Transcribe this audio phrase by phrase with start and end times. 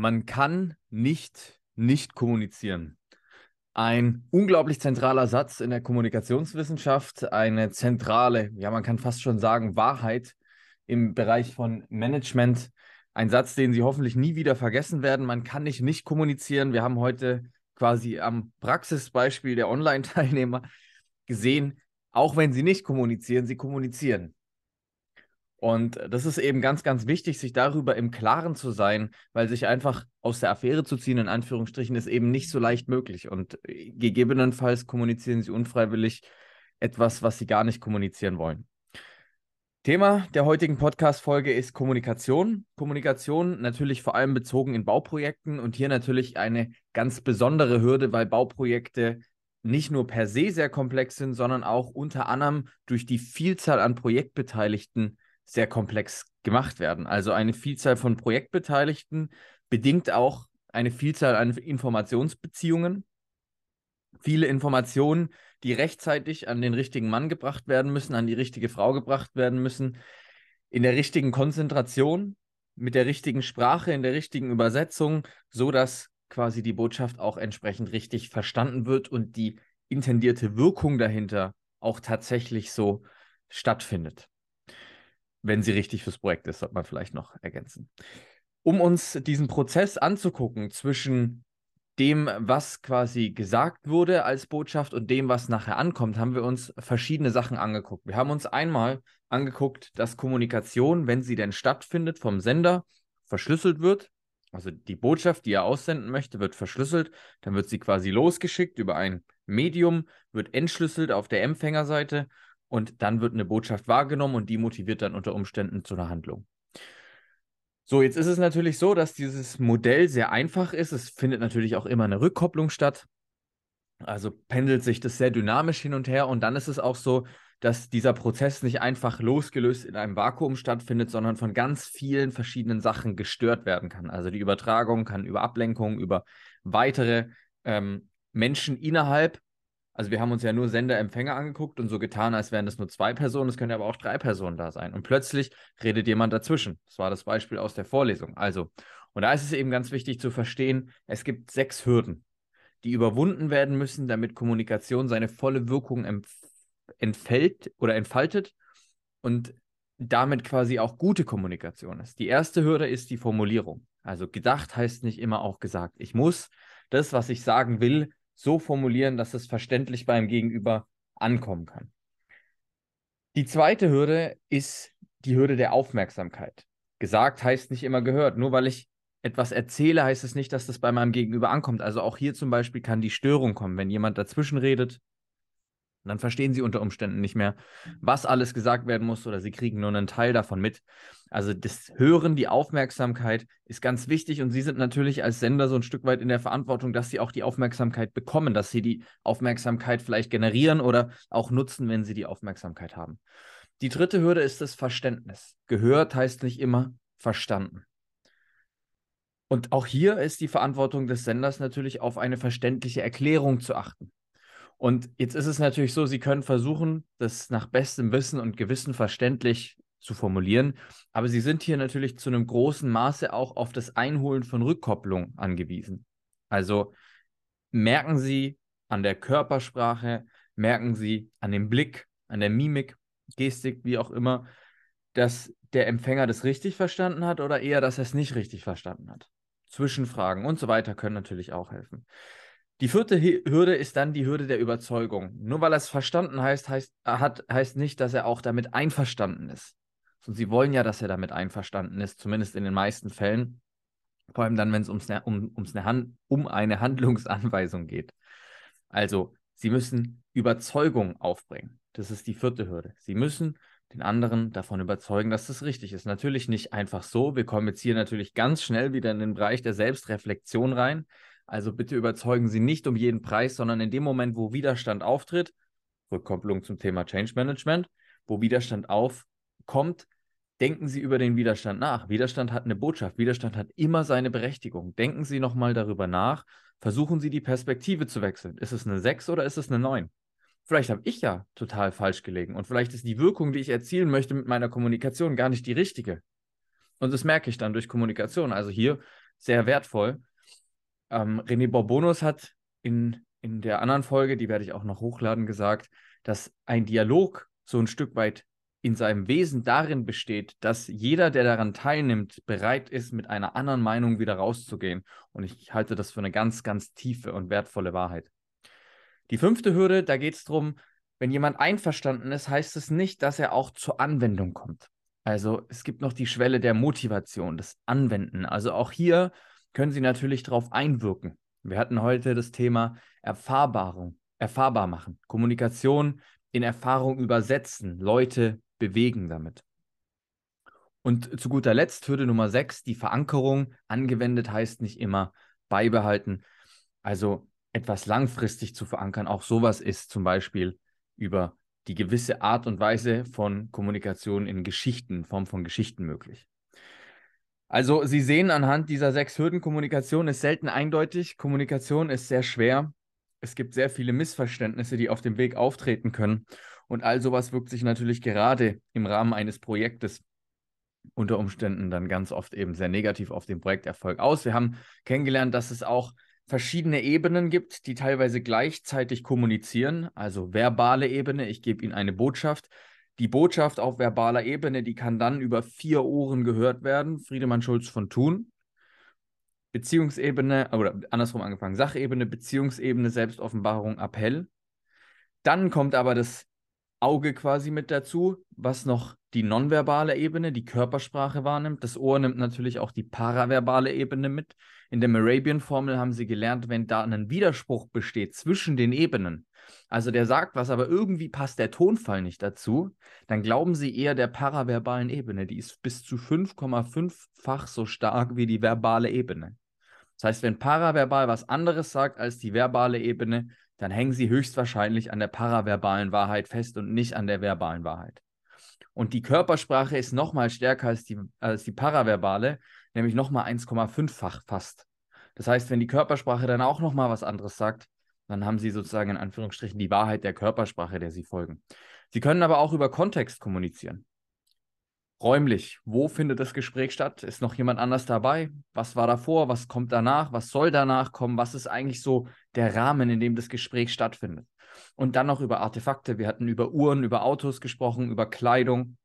[0.00, 2.96] Man kann nicht nicht kommunizieren.
[3.74, 9.76] Ein unglaublich zentraler Satz in der Kommunikationswissenschaft, eine zentrale, ja, man kann fast schon sagen,
[9.76, 10.34] Wahrheit
[10.86, 12.70] im Bereich von Management.
[13.12, 15.26] Ein Satz, den Sie hoffentlich nie wieder vergessen werden.
[15.26, 16.72] Man kann nicht nicht kommunizieren.
[16.72, 17.42] Wir haben heute
[17.74, 20.62] quasi am Praxisbeispiel der Online-Teilnehmer
[21.26, 21.78] gesehen,
[22.10, 24.34] auch wenn sie nicht kommunizieren, sie kommunizieren.
[25.60, 29.66] Und das ist eben ganz, ganz wichtig, sich darüber im Klaren zu sein, weil sich
[29.66, 33.30] einfach aus der Affäre zu ziehen, in Anführungsstrichen, ist eben nicht so leicht möglich.
[33.30, 36.22] Und äh, gegebenenfalls kommunizieren sie unfreiwillig
[36.80, 38.66] etwas, was sie gar nicht kommunizieren wollen.
[39.82, 42.64] Thema der heutigen Podcast-Folge ist Kommunikation.
[42.76, 48.24] Kommunikation natürlich vor allem bezogen in Bauprojekten und hier natürlich eine ganz besondere Hürde, weil
[48.24, 49.20] Bauprojekte
[49.62, 53.94] nicht nur per se sehr komplex sind, sondern auch unter anderem durch die Vielzahl an
[53.94, 55.18] Projektbeteiligten
[55.50, 57.08] sehr komplex gemacht werden.
[57.08, 59.30] Also eine Vielzahl von Projektbeteiligten
[59.68, 63.04] bedingt auch eine Vielzahl an Informationsbeziehungen,
[64.20, 65.30] viele Informationen,
[65.64, 69.60] die rechtzeitig an den richtigen Mann gebracht werden müssen, an die richtige Frau gebracht werden
[69.60, 69.98] müssen,
[70.70, 72.36] in der richtigen Konzentration,
[72.76, 77.90] mit der richtigen Sprache, in der richtigen Übersetzung, so dass quasi die Botschaft auch entsprechend
[77.90, 83.02] richtig verstanden wird und die intendierte Wirkung dahinter auch tatsächlich so
[83.48, 84.29] stattfindet
[85.42, 87.88] wenn sie richtig fürs Projekt ist, sollte man vielleicht noch ergänzen.
[88.62, 91.44] Um uns diesen Prozess anzugucken zwischen
[91.98, 96.72] dem, was quasi gesagt wurde als Botschaft und dem, was nachher ankommt, haben wir uns
[96.78, 98.06] verschiedene Sachen angeguckt.
[98.06, 102.84] Wir haben uns einmal angeguckt, dass Kommunikation, wenn sie denn stattfindet, vom Sender
[103.26, 104.10] verschlüsselt wird.
[104.50, 107.10] Also die Botschaft, die er aussenden möchte, wird verschlüsselt.
[107.42, 112.28] Dann wird sie quasi losgeschickt über ein Medium, wird entschlüsselt auf der Empfängerseite
[112.70, 116.46] und dann wird eine Botschaft wahrgenommen und die motiviert dann unter Umständen zu einer Handlung.
[117.84, 120.92] So, jetzt ist es natürlich so, dass dieses Modell sehr einfach ist.
[120.92, 123.06] Es findet natürlich auch immer eine Rückkopplung statt.
[123.98, 127.26] Also pendelt sich das sehr dynamisch hin und her und dann ist es auch so,
[127.58, 132.80] dass dieser Prozess nicht einfach losgelöst in einem Vakuum stattfindet, sondern von ganz vielen verschiedenen
[132.80, 134.08] Sachen gestört werden kann.
[134.08, 136.24] Also die Übertragung kann über Ablenkung, über
[136.62, 137.26] weitere
[137.64, 139.40] ähm, Menschen innerhalb
[140.00, 142.88] also wir haben uns ja nur Sender-Empfänger angeguckt und so getan, als wären das nur
[142.88, 144.94] zwei Personen, es können ja aber auch drei Personen da sein.
[144.94, 145.50] Und plötzlich
[145.84, 146.80] redet jemand dazwischen.
[146.86, 148.34] Das war das Beispiel aus der Vorlesung.
[148.34, 148.70] Also,
[149.12, 152.24] und da ist es eben ganz wichtig zu verstehen, es gibt sechs Hürden,
[152.82, 156.22] die überwunden werden müssen, damit Kommunikation seine volle Wirkung
[156.96, 158.54] entfällt oder entfaltet
[159.20, 159.52] und
[159.98, 162.18] damit quasi auch gute Kommunikation ist.
[162.18, 163.86] Die erste Hürde ist die Formulierung.
[164.02, 165.96] Also gedacht heißt nicht immer auch gesagt.
[165.98, 166.48] Ich muss
[166.88, 168.08] das, was ich sagen will,
[168.40, 171.92] so formulieren, dass es verständlich beim Gegenüber ankommen kann.
[173.36, 174.92] Die zweite Hürde ist
[175.24, 176.64] die Hürde der Aufmerksamkeit.
[176.98, 178.38] Gesagt heißt nicht immer gehört.
[178.38, 178.88] Nur weil ich
[179.22, 181.82] etwas erzähle, heißt es nicht, dass das bei meinem Gegenüber ankommt.
[181.82, 185.00] Also auch hier zum Beispiel kann die Störung kommen, wenn jemand dazwischen redet,
[186.02, 187.56] und dann verstehen sie unter Umständen nicht mehr,
[188.00, 190.82] was alles gesagt werden muss oder sie kriegen nur einen Teil davon mit.
[191.30, 195.76] Also das Hören, die Aufmerksamkeit ist ganz wichtig und sie sind natürlich als Sender so
[195.76, 199.04] ein Stück weit in der Verantwortung, dass sie auch die Aufmerksamkeit bekommen, dass sie die
[199.22, 203.18] Aufmerksamkeit vielleicht generieren oder auch nutzen, wenn sie die Aufmerksamkeit haben.
[203.82, 205.54] Die dritte Hürde ist das Verständnis.
[205.66, 207.84] Gehört heißt nicht immer verstanden.
[209.48, 214.12] Und auch hier ist die Verantwortung des Senders natürlich auf eine verständliche Erklärung zu achten.
[214.80, 218.94] Und jetzt ist es natürlich so, Sie können versuchen, das nach bestem Wissen und Gewissen
[218.94, 220.78] verständlich zu formulieren,
[221.12, 225.34] aber Sie sind hier natürlich zu einem großen Maße auch auf das Einholen von Rückkopplung
[225.36, 226.06] angewiesen.
[226.48, 226.94] Also
[227.70, 228.58] merken Sie
[228.88, 230.24] an der Körpersprache,
[230.56, 232.96] merken Sie an dem Blick, an der Mimik,
[233.36, 234.46] Gestik, wie auch immer,
[235.12, 239.10] dass der Empfänger das richtig verstanden hat oder eher, dass er es nicht richtig verstanden
[239.10, 239.28] hat.
[239.68, 242.06] Zwischenfragen und so weiter können natürlich auch helfen.
[242.80, 245.36] Die vierte Hürde ist dann die Hürde der Überzeugung.
[245.38, 249.50] Nur weil er es verstanden heißt, heißt, hat, heißt nicht, dass er auch damit einverstanden
[249.50, 249.74] ist.
[250.26, 253.60] Und sie wollen ja, dass er damit einverstanden ist, zumindest in den meisten Fällen.
[254.34, 258.12] Vor allem dann, wenn es ums um, ums eine Hand, um eine Handlungsanweisung geht.
[258.88, 261.80] Also, sie müssen Überzeugung aufbringen.
[261.92, 262.94] Das ist die vierte Hürde.
[262.98, 263.58] Sie müssen
[263.92, 266.06] den anderen davon überzeugen, dass das richtig ist.
[266.06, 267.34] Natürlich nicht einfach so.
[267.34, 271.06] Wir kommen jetzt hier natürlich ganz schnell wieder in den Bereich der Selbstreflexion rein.
[271.50, 275.52] Also bitte überzeugen Sie nicht um jeden Preis, sondern in dem Moment, wo Widerstand auftritt,
[276.12, 277.88] Rückkopplung zum Thema Change Management,
[278.28, 280.06] wo Widerstand aufkommt,
[280.60, 282.08] denken Sie über den Widerstand nach.
[282.08, 283.18] Widerstand hat eine Botschaft.
[283.18, 284.94] Widerstand hat immer seine Berechtigung.
[284.94, 286.44] Denken Sie nochmal darüber nach.
[286.80, 288.56] Versuchen Sie die Perspektive zu wechseln.
[288.58, 290.08] Ist es eine 6 oder ist es eine 9?
[290.66, 294.08] Vielleicht habe ich ja total falsch gelegen und vielleicht ist die Wirkung, die ich erzielen
[294.08, 296.22] möchte mit meiner Kommunikation, gar nicht die richtige.
[297.00, 298.52] Und das merke ich dann durch Kommunikation.
[298.52, 299.00] Also hier
[299.36, 300.22] sehr wertvoll.
[301.10, 305.46] Ähm, René Borbonus hat in, in der anderen Folge, die werde ich auch noch hochladen,
[305.46, 305.90] gesagt,
[306.22, 308.44] dass ein Dialog so ein Stück weit
[308.82, 313.82] in seinem Wesen darin besteht, dass jeder, der daran teilnimmt, bereit ist, mit einer anderen
[313.82, 315.04] Meinung wieder rauszugehen.
[315.32, 318.30] Und ich halte das für eine ganz, ganz tiefe und wertvolle Wahrheit.
[319.30, 320.76] Die fünfte Hürde, da geht es darum,
[321.18, 324.88] wenn jemand einverstanden ist, heißt es nicht, dass er auch zur Anwendung kommt.
[325.24, 328.46] Also es gibt noch die Schwelle der Motivation, des Anwenden.
[328.46, 329.32] Also auch hier
[329.72, 331.38] können Sie natürlich darauf einwirken.
[331.62, 336.20] Wir hatten heute das Thema Erfahrbarung, erfahrbar machen, Kommunikation
[336.52, 339.62] in Erfahrung übersetzen, Leute bewegen damit.
[341.02, 343.72] Und zu guter Letzt Hürde Nummer 6, die Verankerung.
[343.88, 345.32] Angewendet heißt nicht immer
[345.68, 346.44] beibehalten.
[347.02, 349.26] Also etwas langfristig zu verankern.
[349.26, 350.78] Auch sowas ist zum Beispiel
[351.16, 351.56] über
[351.88, 356.46] die gewisse Art und Weise von Kommunikation in Geschichten, in Form von Geschichten möglich.
[357.72, 362.92] Also Sie sehen anhand dieser sechs Hürden, Kommunikation ist selten eindeutig, Kommunikation ist sehr schwer.
[363.40, 366.46] Es gibt sehr viele Missverständnisse, die auf dem Weg auftreten können.
[366.88, 370.24] Und all sowas wirkt sich natürlich gerade im Rahmen eines Projektes
[371.14, 374.44] unter Umständen dann ganz oft eben sehr negativ auf den Projekterfolg aus.
[374.44, 376.12] Wir haben kennengelernt, dass es auch
[376.48, 382.68] verschiedene Ebenen gibt, die teilweise gleichzeitig kommunizieren, also verbale Ebene, ich gebe Ihnen eine Botschaft.
[383.20, 387.18] Die Botschaft auf verbaler Ebene, die kann dann über vier Ohren gehört werden.
[387.18, 388.50] Friedemann Schulz von Thun.
[389.72, 394.48] Beziehungsebene, oder andersrum angefangen, Sachebene, Beziehungsebene, Selbstoffenbarung, Appell.
[395.42, 396.46] Dann kommt aber das
[396.98, 401.84] Auge quasi mit dazu, was noch die nonverbale Ebene, die Körpersprache wahrnimmt.
[401.84, 404.56] Das Ohr nimmt natürlich auch die paraverbale Ebene mit.
[404.90, 409.46] In der Morabian-Formel haben sie gelernt, wenn da ein Widerspruch besteht zwischen den Ebenen,
[409.88, 412.94] also der sagt was, aber irgendwie passt der Tonfall nicht dazu,
[413.26, 415.46] dann glauben sie eher der paraverbalen Ebene.
[415.46, 419.56] Die ist bis zu 5,5-fach so stark wie die verbale Ebene.
[420.16, 423.48] Das heißt, wenn paraverbal was anderes sagt als die verbale Ebene,
[423.78, 428.20] dann hängen sie höchstwahrscheinlich an der paraverbalen Wahrheit fest und nicht an der verbalen Wahrheit.
[428.92, 432.58] Und die Körpersprache ist nochmal stärker als die, als die paraverbale,
[432.94, 434.86] nämlich nochmal 1,5-fach fast.
[435.34, 437.86] Das heißt, wenn die Körpersprache dann auch nochmal was anderes sagt,
[438.28, 441.62] dann haben sie sozusagen in Anführungsstrichen die Wahrheit der Körpersprache, der sie folgen.
[442.10, 444.04] Sie können aber auch über Kontext kommunizieren
[445.22, 445.80] räumlich.
[445.84, 447.22] Wo findet das Gespräch statt?
[447.22, 448.50] Ist noch jemand anders dabei?
[448.72, 449.48] Was war davor?
[449.48, 450.32] Was kommt danach?
[450.32, 451.36] Was soll danach kommen?
[451.36, 454.46] Was ist eigentlich so der Rahmen, in dem das Gespräch stattfindet?
[454.94, 456.18] Und dann noch über Artefakte.
[456.18, 458.96] Wir hatten über Uhren, über Autos gesprochen, über Kleidung,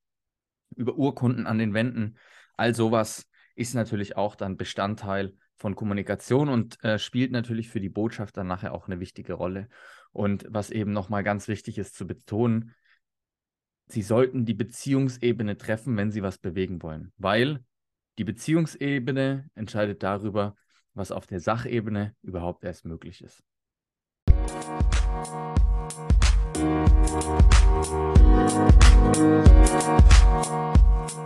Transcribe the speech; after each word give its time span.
über 0.75 0.95
Urkunden 0.95 1.47
an 1.47 1.57
den 1.57 1.74
Wänden. 1.74 2.18
All 2.56 2.75
sowas 2.75 3.27
ist 3.56 3.74
natürlich 3.74 4.18
auch 4.18 4.36
dann 4.36 4.57
Bestandteil 4.57 5.33
von 5.56 5.75
Kommunikation 5.75 6.50
und 6.50 6.83
äh, 6.83 7.00
spielt 7.00 7.31
natürlich 7.31 7.69
für 7.69 7.80
die 7.80 7.89
Botschaft 7.89 8.38
dann 8.38 8.47
nachher 8.47 8.74
auch 8.74 8.88
eine 8.88 9.00
wichtige 9.00 9.33
Rolle. 9.33 9.69
Und 10.12 10.45
was 10.50 10.69
eben 10.69 10.91
nochmal 10.91 11.24
ganz 11.24 11.48
wichtig 11.48 11.77
ist 11.77 11.95
zu 11.95 12.06
betonen, 12.06 12.74
Sie 13.88 14.01
sollten 14.01 14.45
die 14.45 14.56
Beziehungsebene 14.56 15.57
treffen, 15.57 15.95
wenn 15.95 16.12
Sie 16.12 16.24
was 16.24 16.39
bewegen 16.39 16.81
wollen, 16.81 17.13
weil 17.18 17.63
die 18.18 18.24
Beziehungsebene 18.24 19.50
entscheidet 19.53 20.01
darüber, 20.01 20.56
was 20.95 21.12
auf 21.12 21.27
der 21.27 21.39
Sachebene 21.39 22.15
überhaupt 22.24 22.63
erst 22.63 22.86
möglich 22.86 23.21
ist. 23.21 23.44
Musik 31.06 31.25